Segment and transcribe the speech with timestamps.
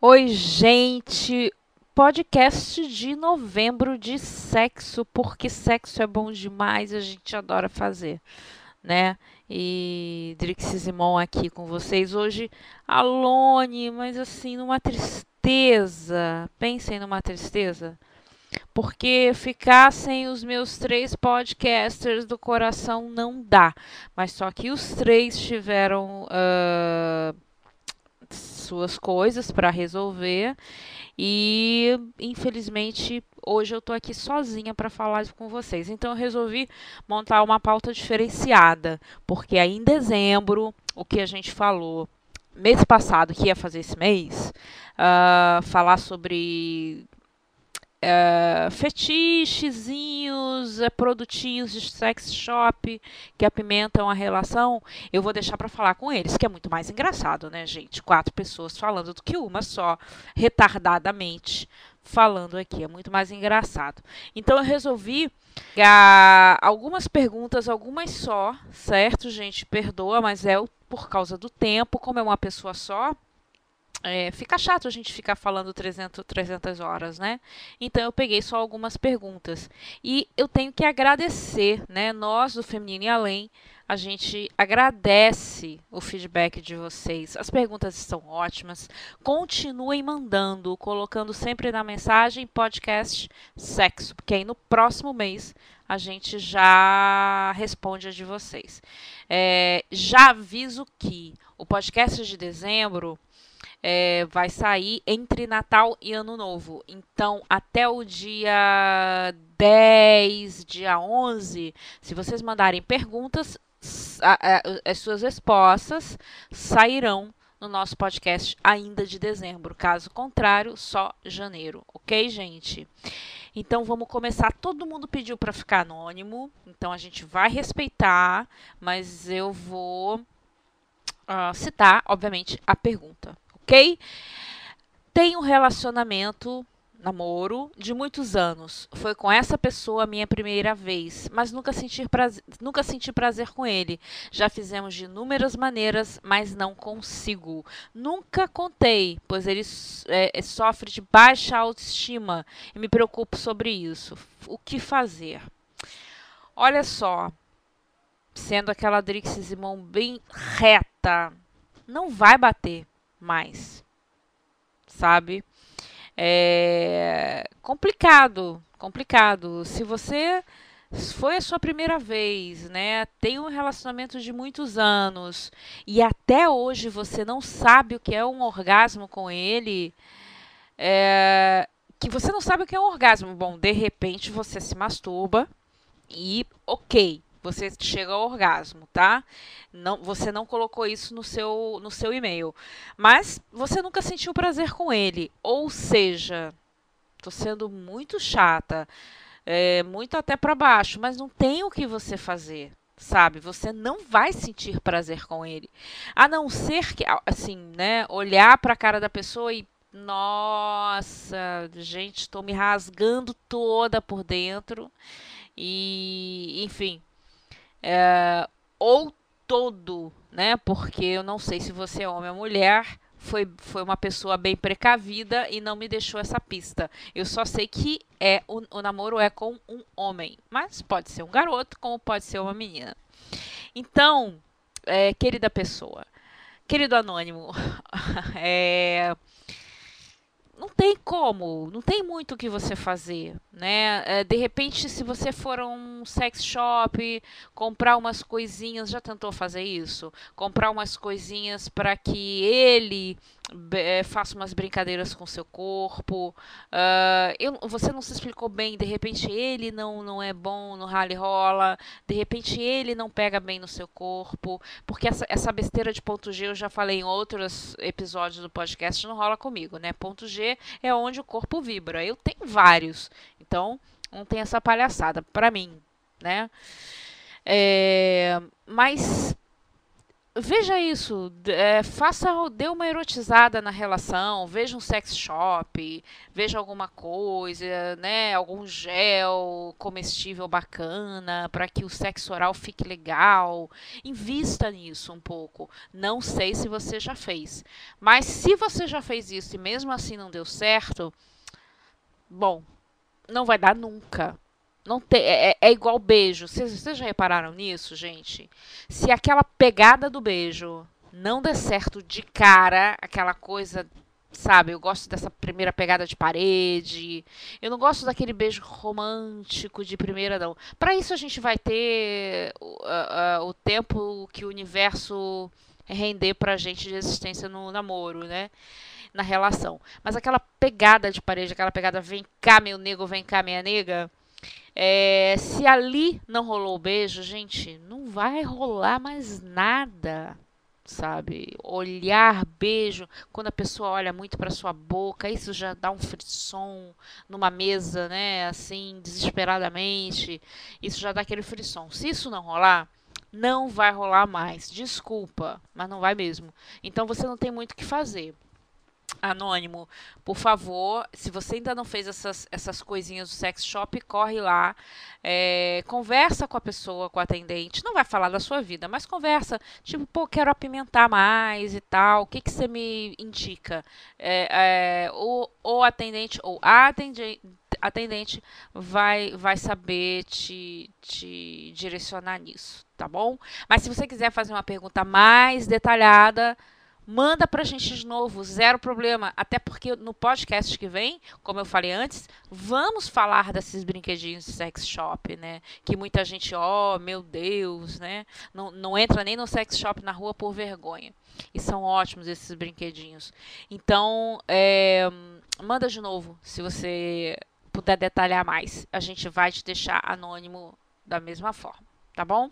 [0.00, 1.52] Oi, gente.
[1.92, 8.20] Podcast de novembro de sexo, porque sexo é bom demais, a gente adora fazer,
[8.80, 9.18] né?
[9.50, 12.48] E Drix Simon aqui com vocês hoje.
[12.86, 16.48] Alone, mas assim, numa tristeza.
[16.60, 17.98] Pensem numa tristeza.
[18.72, 23.74] Porque ficar sem os meus três podcasters do coração não dá.
[24.14, 26.22] Mas só que os três tiveram.
[26.26, 27.47] Uh,
[28.68, 30.54] suas coisas para resolver
[31.18, 35.88] e infelizmente hoje eu tô aqui sozinha para falar com vocês.
[35.88, 36.68] Então eu resolvi
[37.08, 42.08] montar uma pauta diferenciada, porque aí em dezembro, o que a gente falou
[42.54, 44.52] mês passado que ia fazer esse mês,
[44.98, 47.06] uh, falar sobre
[48.04, 53.00] uh, fetichezinhos, uh, produtinhos de sex shop
[53.36, 54.80] que apimentam a relação,
[55.12, 58.02] eu vou deixar para falar com eles, que é muito mais engraçado, né, gente?
[58.02, 59.98] Quatro pessoas falando do que uma só,
[60.34, 61.68] retardadamente
[62.02, 64.02] falando aqui, é muito mais engraçado.
[64.34, 65.30] Então eu resolvi
[65.74, 69.66] pegar algumas perguntas, algumas só, certo, gente?
[69.66, 70.56] Perdoa, mas é
[70.88, 73.14] por causa do tempo, como é uma pessoa só,
[74.02, 77.40] é, fica chato a gente ficar falando 300, 300 horas, né?
[77.80, 79.68] Então eu peguei só algumas perguntas.
[80.02, 82.12] E eu tenho que agradecer, né?
[82.12, 83.50] Nós do Feminino e Além,
[83.88, 87.36] a gente agradece o feedback de vocês.
[87.36, 88.88] As perguntas estão ótimas.
[89.24, 95.54] Continuem mandando, colocando sempre na mensagem podcast sexo, porque aí no próximo mês
[95.88, 98.82] a gente já responde a de vocês.
[99.28, 103.18] É, já aviso que o podcast de dezembro
[103.82, 106.82] é, vai sair entre Natal e Ano Novo.
[106.88, 113.58] Então, até o dia 10, dia 11, se vocês mandarem perguntas,
[114.84, 116.18] as suas respostas
[116.50, 119.74] sairão no nosso podcast ainda de dezembro.
[119.74, 122.86] Caso contrário, só janeiro, ok, gente?
[123.54, 124.52] Então vamos começar.
[124.52, 128.48] Todo mundo pediu para ficar anônimo, então a gente vai respeitar,
[128.80, 133.36] mas eu vou uh, citar, obviamente, a pergunta,
[133.68, 133.98] ok?
[135.12, 136.64] Tem um relacionamento,
[136.98, 138.88] namoro, de muitos anos.
[138.94, 143.50] Foi com essa pessoa a minha primeira vez, mas nunca senti, prazer, nunca senti prazer
[143.50, 144.00] com ele.
[144.30, 147.62] Já fizemos de inúmeras maneiras, mas não consigo.
[147.94, 149.60] Nunca contei, pois ele
[150.06, 154.16] é, é, sofre de baixa autoestima e me preocupo sobre isso.
[154.46, 155.42] O que fazer?
[156.56, 157.30] Olha só,
[158.34, 160.20] sendo aquela Drix Simon bem
[160.56, 161.32] reta,
[161.86, 162.87] não vai bater
[163.20, 163.84] mais,
[164.86, 165.44] sabe?
[166.16, 169.62] É complicado, complicado.
[169.64, 170.42] Se você
[171.14, 173.04] foi a sua primeira vez, né?
[173.20, 175.52] Tem um relacionamento de muitos anos
[175.86, 179.94] e até hoje você não sabe o que é um orgasmo com ele,
[180.78, 181.68] é,
[182.00, 183.34] que você não sabe o que é um orgasmo.
[183.34, 185.46] Bom, de repente você se masturba
[186.08, 187.22] e ok,
[187.52, 189.24] você chega ao orgasmo, tá?
[189.72, 192.54] Não, você não colocou isso no seu, no seu e-mail.
[192.96, 195.30] Mas você nunca sentiu prazer com ele.
[195.42, 196.54] Ou seja,
[197.22, 198.88] tô sendo muito chata,
[199.44, 202.72] é, muito até para baixo, mas não tem o que você fazer.
[202.96, 205.70] Sabe, você não vai sentir prazer com ele.
[206.16, 212.18] A não ser que, assim, né, olhar para a cara da pessoa e nossa, gente,
[212.18, 214.90] estou me rasgando toda por dentro.
[215.56, 217.02] E, enfim,
[217.82, 219.12] é, ou
[219.46, 220.56] todo, né?
[220.56, 222.98] Porque eu não sei se você é homem ou mulher.
[223.16, 226.88] Foi, foi uma pessoa bem precavida e não me deixou essa pista.
[227.14, 231.24] Eu só sei que é o, o namoro é com um homem, mas pode ser
[231.24, 232.96] um garoto, como pode ser uma menina.
[233.74, 234.40] Então,
[234.86, 236.06] é, querida pessoa,
[236.66, 237.50] querido anônimo,
[238.36, 239.16] é,
[241.08, 244.02] como, não tem muito o que você fazer, né?
[244.04, 247.22] É, de repente, se você for a um sex shop,
[247.54, 250.12] comprar umas coisinhas, já tentou fazer isso?
[250.36, 253.16] Comprar umas coisinhas para que ele
[254.04, 256.34] faça umas brincadeiras com seu corpo.
[256.72, 260.86] Uh, eu, você não se explicou bem, de repente ele não, não é bom no
[260.86, 265.92] rally rola, de repente ele não pega bem no seu corpo, porque essa, essa besteira
[265.92, 269.92] de ponto G eu já falei em outros episódios do podcast, não rola comigo, né?
[269.92, 272.04] Ponto G é onde o corpo vibra.
[272.04, 273.10] Eu tenho vários,
[273.40, 273.80] então
[274.12, 275.80] não tem essa palhaçada para mim,
[276.22, 276.50] né?
[277.44, 279.34] É, mas
[280.40, 286.88] veja isso, é, faça, dê uma erotizada na relação, veja um sex shop, veja alguma
[286.88, 293.70] coisa, né, algum gel comestível bacana para que o sexo oral fique legal.
[294.04, 295.70] Invista nisso um pouco.
[295.92, 297.64] Não sei se você já fez,
[298.00, 301.12] mas se você já fez isso e mesmo assim não deu certo,
[302.28, 302.62] bom,
[303.28, 304.38] não vai dar nunca.
[304.88, 306.48] Não tem, é, é, é igual beijo.
[306.48, 308.48] Vocês, já repararam nisso, gente?
[308.88, 313.86] Se aquela pegada do beijo não der certo de cara, aquela coisa
[314.32, 314.72] sabe?
[314.72, 317.24] Eu gosto dessa primeira pegada de parede.
[317.60, 320.56] Eu não gosto daquele beijo romântico de primeira, não.
[320.78, 325.50] Para isso a gente vai ter uh, uh, o tempo que o universo
[325.84, 328.50] render pra gente de existência no namoro, né?
[329.12, 329.80] Na relação.
[330.02, 334.10] Mas aquela pegada de parede, aquela pegada vem cá, meu nego, vem cá, minha nega.
[334.74, 340.38] É, se ali não rolou o beijo, gente, não vai rolar mais nada,
[340.84, 341.56] sabe?
[341.62, 346.94] Olhar, beijo, quando a pessoa olha muito para sua boca, isso já dá um frisson
[347.28, 348.46] numa mesa, né?
[348.46, 350.40] Assim, desesperadamente,
[350.82, 351.90] isso já dá aquele frisson.
[351.90, 352.88] Se isso não rolar,
[353.32, 354.70] não vai rolar mais.
[354.70, 356.54] Desculpa, mas não vai mesmo.
[356.82, 358.34] Então você não tem muito o que fazer.
[359.20, 359.88] Anônimo,
[360.24, 364.76] por favor, se você ainda não fez essas, essas coisinhas do sex shop, corre lá,
[365.24, 369.06] é, conversa com a pessoa, com a atendente, não vai falar da sua vida, mas
[369.06, 373.84] conversa, tipo, pô, quero apimentar mais e tal, o que, que você me indica?
[374.18, 377.40] É, é, o, o atendente ou a atendente,
[377.80, 383.38] atendente vai, vai saber te, te direcionar nisso, tá bom?
[383.68, 386.56] Mas se você quiser fazer uma pergunta mais detalhada,
[387.10, 389.32] manda pra gente de novo, zero problema.
[389.34, 394.52] Até porque no podcast que vem, como eu falei antes, vamos falar desses brinquedinhos de
[394.52, 395.62] sex shop, né?
[395.86, 398.26] Que muita gente, ó, oh, meu Deus, né?
[398.52, 401.14] Não, não entra nem no sex shop na rua por vergonha.
[401.54, 403.32] E são ótimos esses brinquedinhos.
[403.70, 405.08] Então, é,
[405.62, 407.38] manda de novo, se você
[407.72, 408.86] puder detalhar mais.
[408.92, 412.50] A gente vai te deixar anônimo da mesma forma, tá bom?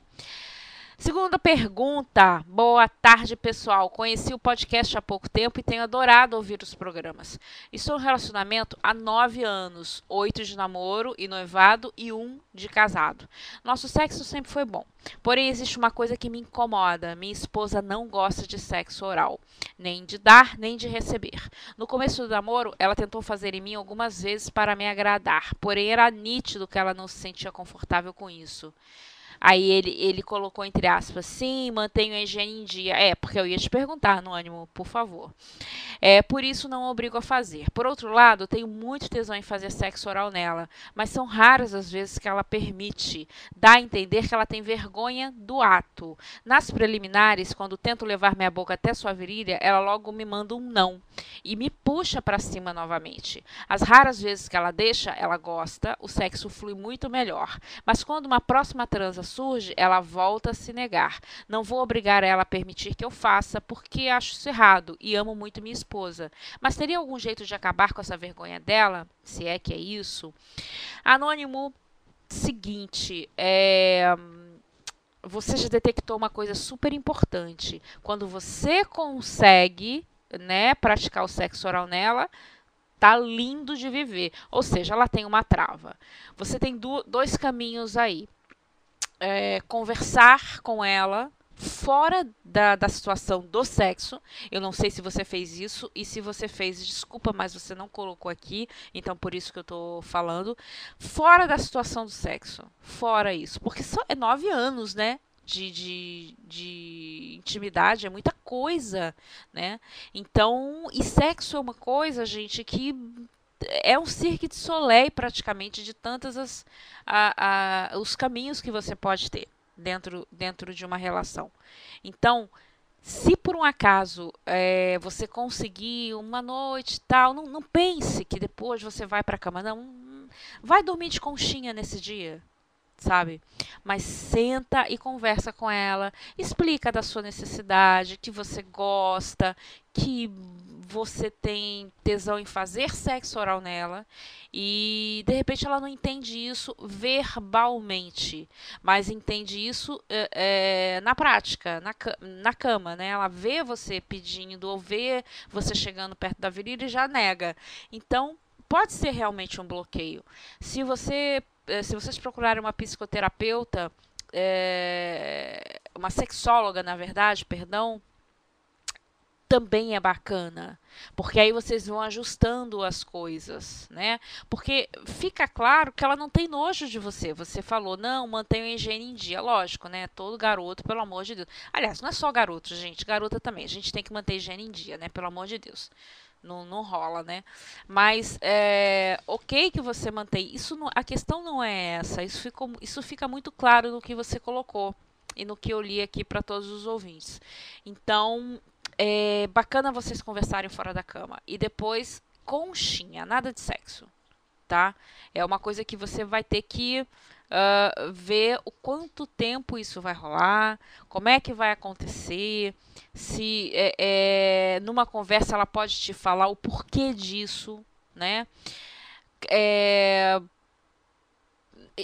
[0.99, 2.43] Segunda pergunta.
[2.47, 3.91] Boa tarde, pessoal.
[3.91, 7.39] Conheci o podcast há pouco tempo e tenho adorado ouvir os programas.
[7.71, 13.29] Estou em relacionamento há nove anos, oito de namoro e noivado e um de casado.
[13.63, 14.87] Nosso sexo sempre foi bom.
[15.23, 17.15] Porém, existe uma coisa que me incomoda.
[17.15, 19.39] Minha esposa não gosta de sexo oral,
[19.79, 21.51] nem de dar, nem de receber.
[21.77, 25.93] No começo do namoro, ela tentou fazer em mim algumas vezes para me agradar, porém
[25.93, 28.73] era nítido que ela não se sentia confortável com isso.
[29.49, 32.97] Aí ele, ele colocou entre aspas, sim, mantenho a higiene em dia.
[32.97, 35.33] É, porque eu ia te perguntar no ânimo, por favor.
[36.01, 37.71] É, por isso não obrigo a fazer.
[37.71, 41.89] Por outro lado, tenho muito tesão em fazer sexo oral nela, mas são raras as
[41.89, 43.29] vezes que ela permite.
[43.55, 46.19] Dá a entender que ela tem vergonha do ato.
[46.45, 50.61] Nas preliminares, quando tento levar minha boca até sua virilha, ela logo me manda um
[50.61, 51.01] não
[51.45, 53.45] e me puxa para cima novamente.
[53.69, 57.61] As raras vezes que ela deixa, ela gosta, o sexo flui muito melhor.
[57.85, 61.21] Mas quando uma próxima transa surge, ela volta a se negar.
[61.47, 65.35] Não vou obrigar ela a permitir que eu faça, porque acho isso errado e amo
[65.35, 66.33] muito minha esposa.
[66.59, 69.07] Mas teria algum jeito de acabar com essa vergonha dela?
[69.23, 70.33] Se é que é isso?
[71.05, 71.73] Anônimo,
[72.29, 74.15] seguinte, é
[75.29, 77.83] você já detectou uma coisa super importante.
[78.01, 80.07] Quando você consegue,
[80.39, 82.31] né, praticar o sexo oral nela,
[82.99, 84.31] tá lindo de viver.
[84.53, 85.97] Ou seja, ela tem uma trava.
[86.37, 88.29] Você tem do, dois caminhos aí
[89.21, 94.21] é, conversar com ela fora da, da situação do sexo.
[94.51, 97.89] Eu não sei se você fez isso e se você fez, desculpa, mas você não
[97.89, 100.57] colocou aqui, então por isso que eu estou falando.
[100.99, 105.19] Fora da situação do sexo, fora isso, porque são é nove anos, né?
[105.45, 109.15] De, de, de intimidade é muita coisa,
[109.53, 109.79] né?
[110.13, 112.93] Então, e sexo é uma coisa, gente, que
[113.69, 116.67] é um cirque de soleil praticamente de tantas as,
[117.07, 121.51] a, a, os caminhos que você pode ter dentro, dentro de uma relação.
[122.03, 122.49] Então,
[123.03, 128.83] se por um acaso é, você conseguir uma noite tal, não, não pense que depois
[128.83, 130.29] você vai para a cama, não.
[130.61, 132.43] Vai dormir de conchinha nesse dia,
[132.99, 133.41] sabe?
[133.85, 139.57] Mas senta e conversa com ela, explica da sua necessidade, que você gosta,
[139.93, 140.29] que
[140.89, 144.07] você tem tesão em fazer sexo oral nela
[144.53, 148.49] e de repente ela não entende isso verbalmente,
[148.83, 153.09] mas entende isso é, na prática, na, na cama, né?
[153.09, 157.57] Ela vê você pedindo ou vê você chegando perto da virilha e já nega.
[157.91, 158.37] Então
[158.69, 160.25] pode ser realmente um bloqueio.
[160.61, 163.91] Se você eh, se vocês procurarem uma psicoterapeuta
[164.33, 168.01] é, uma sexóloga, na verdade, perdão,
[169.49, 170.79] também é bacana,
[171.15, 174.19] porque aí vocês vão ajustando as coisas, né?
[174.51, 177.33] Porque fica claro que ela não tem nojo de você.
[177.33, 179.41] Você falou, não, mantenha a higiene em dia.
[179.41, 180.09] Lógico, né?
[180.09, 181.49] Todo garoto, pelo amor de Deus.
[181.73, 183.65] Aliás, não é só garoto, gente, garota também.
[183.65, 185.09] A gente tem que manter a higiene em dia, né?
[185.09, 185.91] Pelo amor de Deus.
[186.43, 187.45] Não, não rola, né?
[187.89, 190.55] Mas é ok que você mantém.
[190.55, 192.23] Isso não, a questão não é essa.
[192.23, 194.95] Isso, ficou, isso fica muito claro no que você colocou
[195.37, 197.41] e no que eu li aqui para todos os ouvintes.
[197.85, 198.61] Então,
[198.99, 201.41] é bacana vocês conversarem fora da cama.
[201.47, 204.07] E depois, conchinha, nada de sexo,
[204.67, 204.95] tá?
[205.35, 210.15] É uma coisa que você vai ter que uh, ver o quanto tempo isso vai
[210.15, 212.75] rolar, como é que vai acontecer,
[213.15, 217.85] se é, é, numa conversa ela pode te falar o porquê disso,
[218.15, 218.47] né?
[219.51, 220.41] É,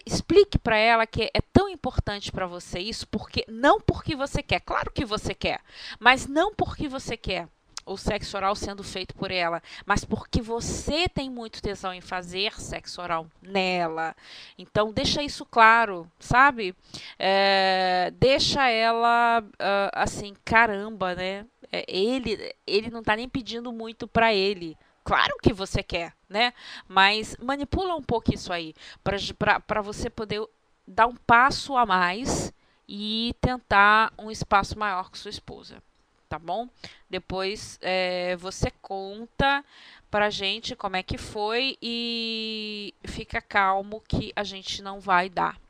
[0.07, 4.61] explique para ela que é tão importante para você isso, porque não porque você quer,
[4.61, 5.61] claro que você quer,
[5.99, 7.49] mas não porque você quer
[7.85, 12.53] o sexo oral sendo feito por ela, mas porque você tem muito tesão em fazer
[12.61, 14.15] sexo oral nela.
[14.57, 16.75] Então deixa isso claro, sabe?
[17.19, 21.45] É, deixa ela uh, assim, caramba, né?
[21.71, 24.77] É, ele, ele não está nem pedindo muito para ele.
[25.13, 26.55] Claro que você quer, né?
[26.89, 30.43] Mas manipula um pouco isso aí, para você poder
[30.87, 32.51] dar um passo a mais
[32.89, 35.83] e tentar um espaço maior com sua esposa,
[36.31, 36.67] tá bom?
[37.11, 39.63] Depois é, você conta
[40.11, 45.61] pra gente como é que foi e fica calmo que a gente não vai dar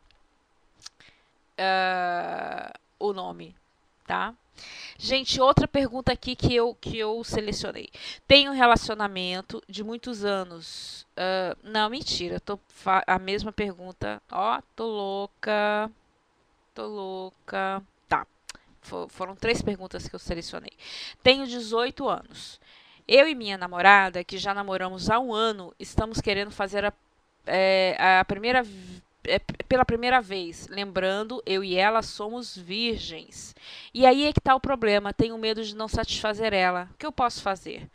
[1.59, 3.57] uh, o nome,
[4.07, 4.33] tá?
[4.99, 7.91] Gente, outra pergunta aqui que eu, que eu selecionei.
[8.27, 11.07] Tenho um relacionamento de muitos anos.
[11.13, 12.39] Uh, não, mentira.
[12.39, 12.59] Tô
[13.07, 14.23] a mesma pergunta.
[14.31, 15.91] Ó, oh, tô louca.
[16.75, 17.83] Tô louca.
[18.09, 18.27] Tá.
[18.81, 20.73] For, foram três perguntas que eu selecionei.
[21.23, 22.61] Tenho 18 anos.
[23.07, 26.93] Eu e minha namorada, que já namoramos há um ano, estamos querendo fazer a,
[27.45, 28.63] é, a primeira
[29.25, 30.67] é, pela primeira vez.
[30.69, 33.55] Lembrando, eu e ela somos virgens.
[33.95, 35.13] E aí é que está o problema.
[35.13, 36.89] Tenho medo de não satisfazer ela.
[36.93, 37.89] O que eu posso fazer?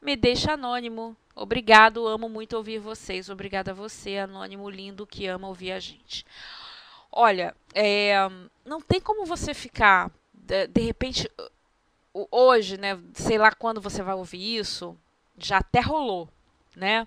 [0.00, 1.16] Me deixa anônimo.
[1.34, 3.28] Obrigado, amo muito ouvir vocês.
[3.28, 6.24] Obrigada a você, anônimo lindo, que ama ouvir a gente.
[7.10, 8.14] Olha, é,
[8.64, 11.30] não tem como você ficar, de, de repente,
[12.12, 13.00] hoje, né?
[13.14, 14.96] Sei lá quando você vai ouvir isso,
[15.36, 16.28] já até rolou,
[16.76, 17.06] né?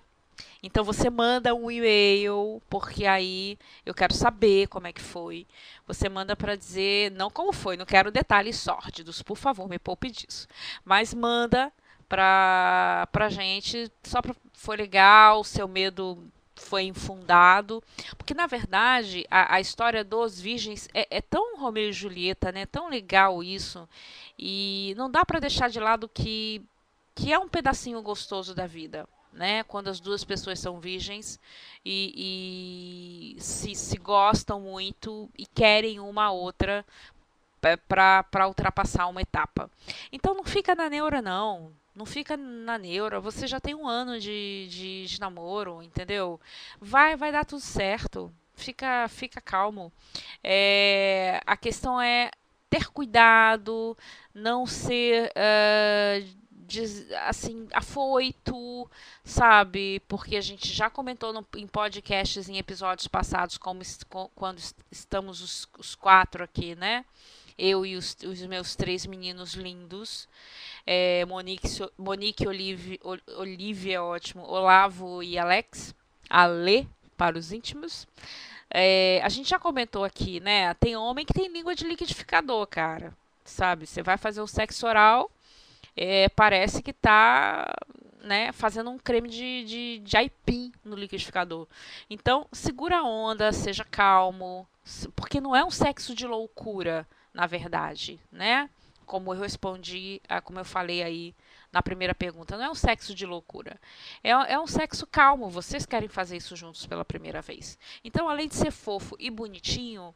[0.62, 5.46] Então você manda um e-mail, porque aí eu quero saber como é que foi.
[5.88, 10.10] Você manda para dizer, não como foi, não quero detalhes sórdidos, por favor, me poupe
[10.12, 10.48] disso.
[10.84, 11.72] Mas manda
[12.10, 16.17] para pra gente, só pra, foi legal, seu medo
[16.56, 17.84] foi infundado,
[18.17, 22.65] porque na verdade a, a história dos virgens é, é, tão Romeu e Julieta, né?
[22.65, 23.88] Tão legal isso
[24.38, 26.62] e não dá para deixar de lado que
[27.15, 29.63] que é um pedacinho gostoso da vida né?
[29.63, 31.39] Quando as duas pessoas são virgens
[31.86, 36.86] e, e se, se gostam muito e querem uma outra
[37.88, 39.69] para ultrapassar uma etapa.
[40.12, 41.72] Então não fica na neura, não.
[41.96, 43.19] Não fica na neura.
[43.19, 46.39] Você já tem um ano de, de, de namoro, entendeu?
[46.79, 48.31] Vai, vai dar tudo certo.
[48.53, 49.91] Fica, fica calmo.
[50.43, 52.31] É, a questão é
[52.69, 53.98] ter cuidado,
[54.34, 56.38] não ser uh,
[57.25, 58.89] assim, afoito,
[59.24, 60.01] sabe?
[60.07, 64.59] Porque a gente já comentou no, em podcasts, em episódios passados, como com, quando
[64.91, 67.05] estamos os, os, quatro aqui, né?
[67.57, 70.27] Eu e os, os meus três meninos lindos.
[70.86, 73.00] É, Monique, Monique Olive,
[73.38, 74.43] Olivia, ótimo.
[74.43, 75.95] Olavo e Alex.
[76.29, 78.07] Ale, para os íntimos.
[78.69, 80.74] É, a gente já comentou aqui, né?
[80.75, 83.13] Tem homem que tem língua de liquidificador, cara.
[83.43, 83.88] Sabe?
[83.88, 85.31] Você vai fazer o sexo oral
[85.97, 87.73] é, parece que está
[88.21, 91.67] né, fazendo um creme de, de, de aipim no liquidificador.
[92.09, 94.67] Então, segura a onda, seja calmo,
[95.15, 98.69] porque não é um sexo de loucura, na verdade, né?
[99.07, 101.35] Como eu respondi, como eu falei aí
[101.71, 103.79] na primeira pergunta, não é um sexo de loucura.
[104.23, 105.49] É, é um sexo calmo.
[105.49, 107.79] Vocês querem fazer isso juntos pela primeira vez.
[108.03, 110.13] Então, além de ser fofo e bonitinho,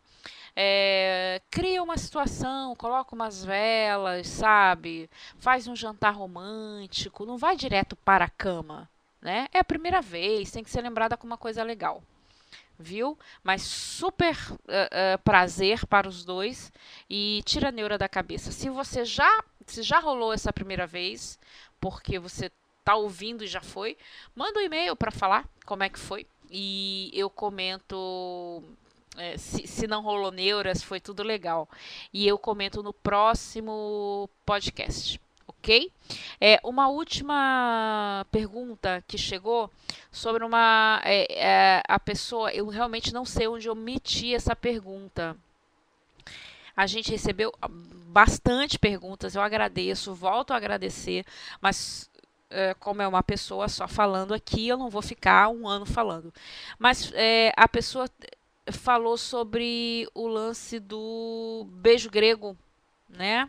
[0.56, 5.10] é, cria uma situação, coloca umas velas, sabe?
[5.40, 8.90] Faz um jantar romântico, não vai direto para a cama,
[9.22, 9.48] né?
[9.54, 12.04] É a primeira vez, tem que ser lembrada com uma coisa legal.
[12.78, 13.18] Viu?
[13.44, 16.72] Mas super uh, uh, prazer para os dois
[17.10, 18.52] e tira a neura da cabeça.
[18.52, 21.38] Se você já, se já rolou essa primeira vez,
[21.80, 22.52] porque você
[22.84, 23.96] tá ouvindo e já foi,
[24.36, 28.62] manda um e-mail para falar como é que foi e eu comento
[29.18, 31.68] é, se, se não rolou neuras, foi tudo legal.
[32.14, 35.20] E eu comento no próximo podcast
[35.62, 35.92] ok?
[36.40, 39.72] É, uma última pergunta que chegou
[40.12, 45.38] sobre uma é, é, a pessoa, eu realmente não sei onde eu meti essa pergunta.
[46.76, 47.54] A gente recebeu
[48.08, 51.24] bastante perguntas, eu agradeço, volto a agradecer,
[51.62, 52.10] mas
[52.50, 56.34] é, como é uma pessoa só falando aqui, eu não vou ficar um ano falando.
[56.80, 58.10] Mas é, a pessoa
[58.72, 62.58] falou sobre o lance do beijo grego,
[63.10, 63.48] né?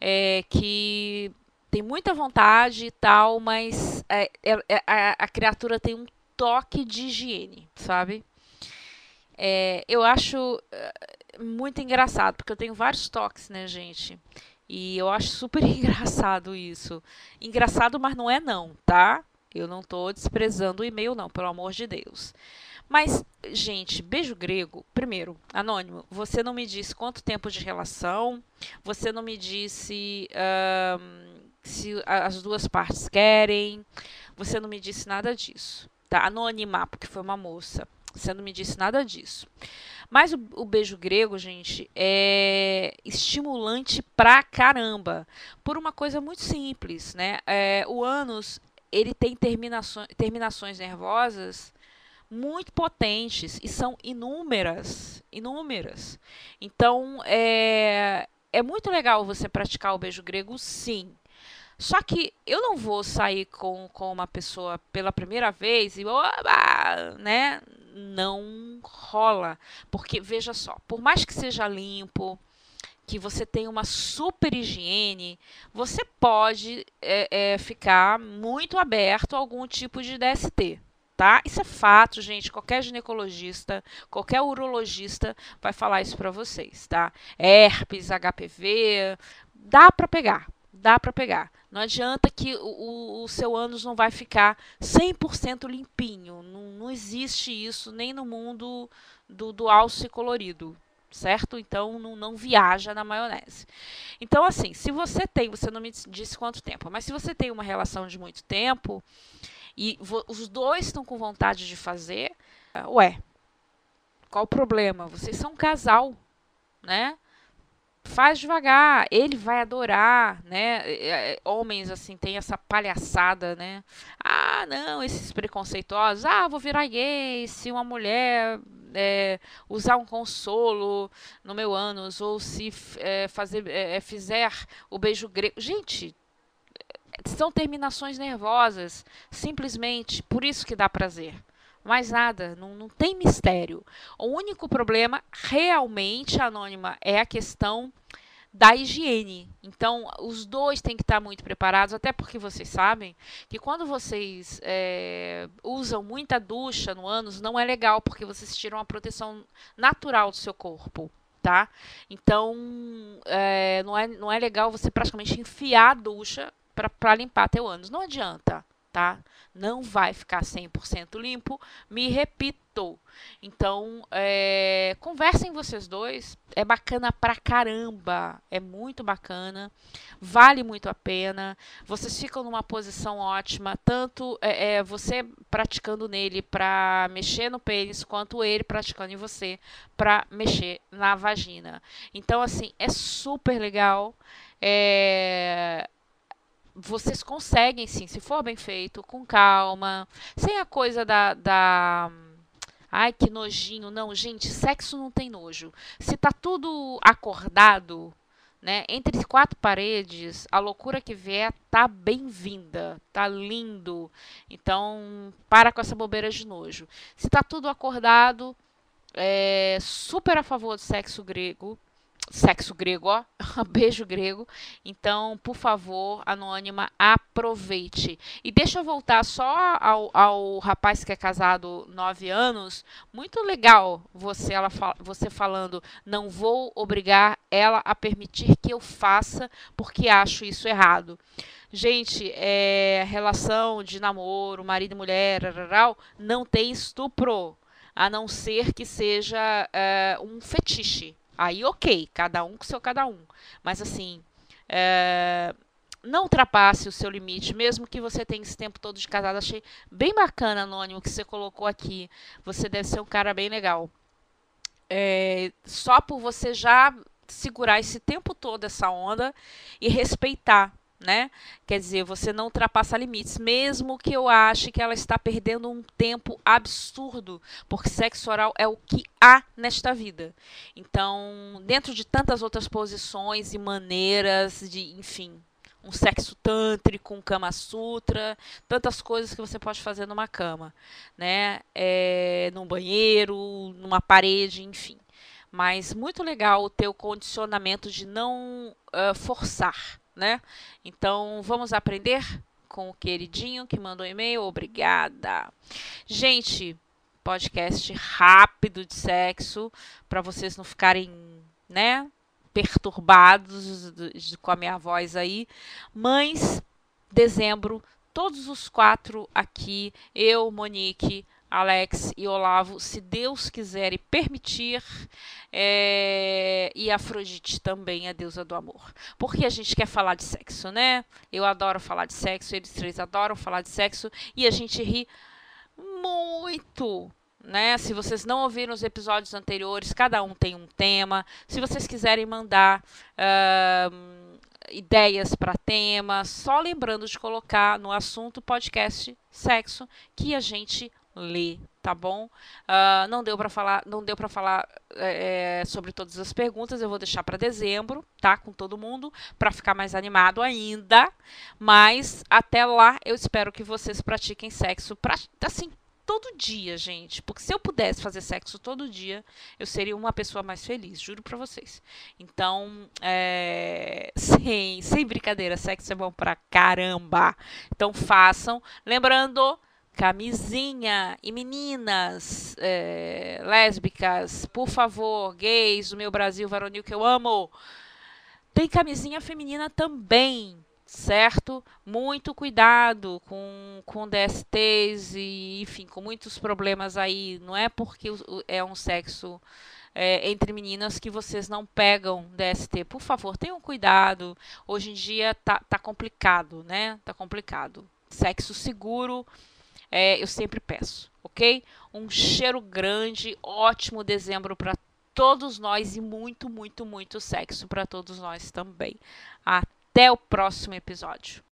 [0.00, 1.30] É, que
[1.70, 6.84] tem muita vontade e tal, mas é, é, é, a, a, criatura tem um toque
[6.84, 8.24] de higiene, sabe?
[9.36, 10.92] É, eu acho é,
[11.40, 14.18] muito engraçado, porque eu tenho vários toques, né, gente?
[14.68, 17.02] E eu acho super engraçado isso.
[17.40, 19.24] Engraçado, mas não é não, tá?
[19.54, 22.34] Eu não tô desprezando o e-mail, não, pelo amor de Deus.
[22.88, 28.42] Mas, gente, beijo grego, primeiro, anônimo, você não me disse quanto tempo de relação,
[28.82, 30.26] você não me disse
[30.98, 33.84] um, se as duas partes querem,
[34.34, 36.24] você não me disse nada disso, tá?
[36.24, 39.46] Anônima, porque foi uma moça, você não me disse nada disso.
[40.08, 45.28] Mas o, o, beijo grego, gente, é estimulante pra caramba.
[45.62, 47.40] Por uma coisa muito simples, né?
[47.46, 48.58] É, o ânus,
[48.90, 51.70] ele tem terminações, terminações nervosas
[52.30, 56.18] muito potentes e são inúmeras, inúmeras.
[56.60, 61.14] Então é, é muito legal você praticar o beijo grego, sim.
[61.78, 67.16] Só que eu não vou sair com, com uma pessoa pela primeira vez e oba,
[67.20, 67.62] né?
[67.94, 69.56] Não rola.
[69.90, 72.36] Porque, veja só, por mais que seja limpo,
[73.06, 75.38] que você tenha uma super higiene,
[75.72, 80.80] você pode é, é, ficar muito aberto a algum tipo de DST
[81.18, 81.42] tá?
[81.44, 82.52] Isso é fato, gente.
[82.52, 87.12] Qualquer ginecologista, qualquer urologista vai falar isso para vocês, tá?
[87.36, 89.18] Herpes, HPV,
[89.52, 91.50] dá para pegar, dá para pegar.
[91.72, 96.40] Não adianta que o, o, seu ânus não vai ficar 100% limpinho.
[96.40, 98.88] Não, não existe isso nem no mundo
[99.28, 100.76] do, do alce colorido,
[101.10, 101.58] certo?
[101.58, 103.66] Então não, não, viaja na maionese.
[104.20, 107.50] Então, assim, se você tem, você não me disse quanto tempo, mas se você tem
[107.50, 109.02] uma relação de muito tempo,
[109.78, 112.32] e os dois estão com vontade de fazer,
[112.88, 113.20] ué,
[114.28, 115.06] qual o problema?
[115.06, 116.14] Vocês são um casal,
[116.82, 117.16] né?
[118.02, 120.82] Faz devagar, ele vai adorar, né?
[120.84, 123.84] É, é, homens assim têm essa palhaçada, né?
[124.18, 126.24] Ah, não, esses preconceituosos.
[126.24, 128.58] Ah, vou virar gay se uma mulher
[128.94, 129.38] é,
[129.68, 131.08] usar um consolo
[131.44, 134.52] no meu ânus ou se é, fazer é, fizer
[134.90, 135.54] o beijo grego.
[135.56, 136.16] Gente,
[137.24, 141.34] são terminações nervosas, simplesmente por isso que dá prazer.
[141.84, 143.84] Mais nada, não, não tem mistério.
[144.18, 147.92] O único problema, realmente, anônima, é a questão
[148.52, 149.48] da higiene.
[149.62, 153.14] Então, os dois têm que estar muito preparados, até porque vocês sabem
[153.48, 158.78] que quando vocês é, usam muita ducha no ânus, não é legal, porque vocês tiram
[158.78, 159.44] a proteção
[159.76, 161.10] natural do seu corpo.
[161.40, 161.68] Tá?
[162.10, 162.54] Então,
[163.24, 166.52] é, não, é, não é legal você praticamente enfiar a ducha
[166.86, 167.90] para limpar teu ânus.
[167.90, 169.18] Não adianta, tá?
[169.54, 171.60] Não vai ficar 100% limpo.
[171.90, 172.98] Me repito.
[173.42, 176.38] Então, é, conversem vocês dois.
[176.54, 178.40] É bacana pra caramba.
[178.50, 179.70] É muito bacana.
[180.20, 181.58] Vale muito a pena.
[181.84, 183.76] Vocês ficam numa posição ótima.
[183.84, 189.58] Tanto é, é, você praticando nele para mexer no pênis, quanto ele praticando em você
[189.96, 191.82] para mexer na vagina.
[192.14, 194.14] Então, assim, é super legal.
[194.60, 195.88] É,
[196.78, 202.10] vocês conseguem sim, se for bem feito, com calma, sem a coisa da, da
[202.90, 205.72] ai que nojinho, não, gente, sexo não tem nojo.
[205.98, 208.14] Se tá tudo acordado,
[208.62, 214.10] né, entre quatro paredes, a loucura que vier tá bem-vinda, tá lindo.
[214.48, 216.88] Então, para com essa bobeira de nojo.
[217.16, 218.56] Se tá tudo acordado,
[219.14, 221.78] é super a favor do sexo grego,
[222.30, 223.24] sexo grego, ó,
[223.68, 224.46] beijo grego.
[224.84, 228.18] Então, por favor, anônima, aproveite.
[228.42, 232.84] E deixa eu voltar só ao, ao rapaz que é casado nove anos.
[233.12, 234.68] Muito legal você, ela,
[234.98, 241.18] você falando, não vou obrigar ela a permitir que eu faça porque acho isso errado.
[241.70, 245.42] Gente, é, relação de namoro, marido e mulher,
[246.18, 247.56] não tem estupro,
[247.94, 251.14] a não ser que seja é, um fetiche.
[251.38, 253.18] Aí, ok, cada um com seu cada um.
[253.62, 254.22] Mas assim,
[254.68, 255.54] é,
[256.02, 259.36] não ultrapasse o seu limite, mesmo que você tenha esse tempo todo de casado.
[259.38, 262.10] Achei bem bacana, Anônimo, que você colocou aqui.
[262.44, 263.90] Você deve ser um cara bem legal.
[264.90, 266.94] é, só por você já
[267.26, 269.34] segurar esse tempo todo essa onda
[269.80, 271.30] e respeitar né?
[271.66, 275.82] Quer dizer, você não ultrapassa limites, mesmo que eu ache que ela está perdendo um
[275.96, 280.34] tempo absurdo, porque sexo oral é o que há nesta vida.
[280.74, 285.40] Então, dentro de tantas outras posições e maneiras de, enfim,
[285.82, 288.36] um sexo tântrico, um kama sutra,
[288.68, 290.74] tantas coisas que você pode fazer numa cama,
[291.16, 291.60] né?
[291.74, 294.98] É, num banheiro, numa parede, enfim.
[295.50, 300.40] Mas muito legal o teu condicionamento de não uh, forçar, né?
[300.84, 302.22] Então, vamos aprender
[302.68, 304.42] com o queridinho que mandou e-mail.
[304.42, 305.50] Obrigada.
[306.06, 306.76] Gente,
[307.24, 309.72] podcast rápido de sexo
[310.08, 311.10] para vocês não ficarem,
[311.68, 312.10] né,
[312.52, 313.92] perturbados
[314.42, 315.46] com a minha voz aí.
[315.94, 316.62] Mães,
[317.12, 324.82] dezembro, todos os quatro aqui, eu, Monique, Alex e Olavo, se Deus quiser e permitir,
[325.52, 328.92] é, e Afrodite também, a deusa do amor.
[329.18, 331.04] Porque a gente quer falar de sexo, né?
[331.32, 335.08] Eu adoro falar de sexo, eles três adoram falar de sexo, e a gente ri
[335.76, 337.10] muito.
[337.42, 337.78] Né?
[337.78, 341.24] Se vocês não ouviram os episódios anteriores, cada um tem um tema.
[341.46, 342.84] Se vocês quiserem mandar
[343.16, 344.38] uh,
[344.70, 351.60] ideias para tema, só lembrando de colocar no assunto podcast sexo que a gente ler,
[351.82, 352.26] tá bom?
[352.26, 356.80] Uh, não deu para falar, não deu para falar é, sobre todas as perguntas.
[356.80, 358.36] Eu vou deixar para dezembro, tá?
[358.36, 361.12] Com todo mundo, para ficar mais animado ainda.
[361.58, 364.96] Mas até lá, eu espero que vocês pratiquem sexo,
[365.44, 365.70] assim,
[366.08, 367.20] todo dia, gente.
[367.20, 369.22] Porque se eu pudesse fazer sexo todo dia,
[369.58, 371.82] eu seria uma pessoa mais feliz, juro pra vocês.
[372.18, 374.10] Então, é...
[374.16, 377.36] sem, sem brincadeira, sexo é bom pra caramba.
[377.74, 378.62] Então façam.
[378.86, 379.58] Lembrando
[379.98, 381.18] camisinha.
[381.20, 387.50] E meninas é, lésbicas, por favor, gays do meu Brasil varonil que eu amo,
[388.54, 391.64] tem camisinha feminina também, certo?
[391.84, 397.40] Muito cuidado com, com DSTs e, enfim, com muitos problemas aí.
[397.42, 398.08] Não é porque
[398.46, 399.40] é um sexo
[399.92, 402.84] é, entre meninas que vocês não pegam DST.
[402.84, 404.38] Por favor, tenham cuidado.
[404.64, 407.00] Hoje em dia tá, tá complicado, né?
[407.04, 407.84] Tá complicado.
[408.08, 409.26] Sexo seguro
[409.90, 411.64] é, eu sempre peço, ok?
[411.92, 414.74] Um cheiro grande, ótimo dezembro para
[415.14, 418.96] todos nós e muito, muito, muito sexo para todos nós também.
[419.44, 421.42] Até o próximo episódio.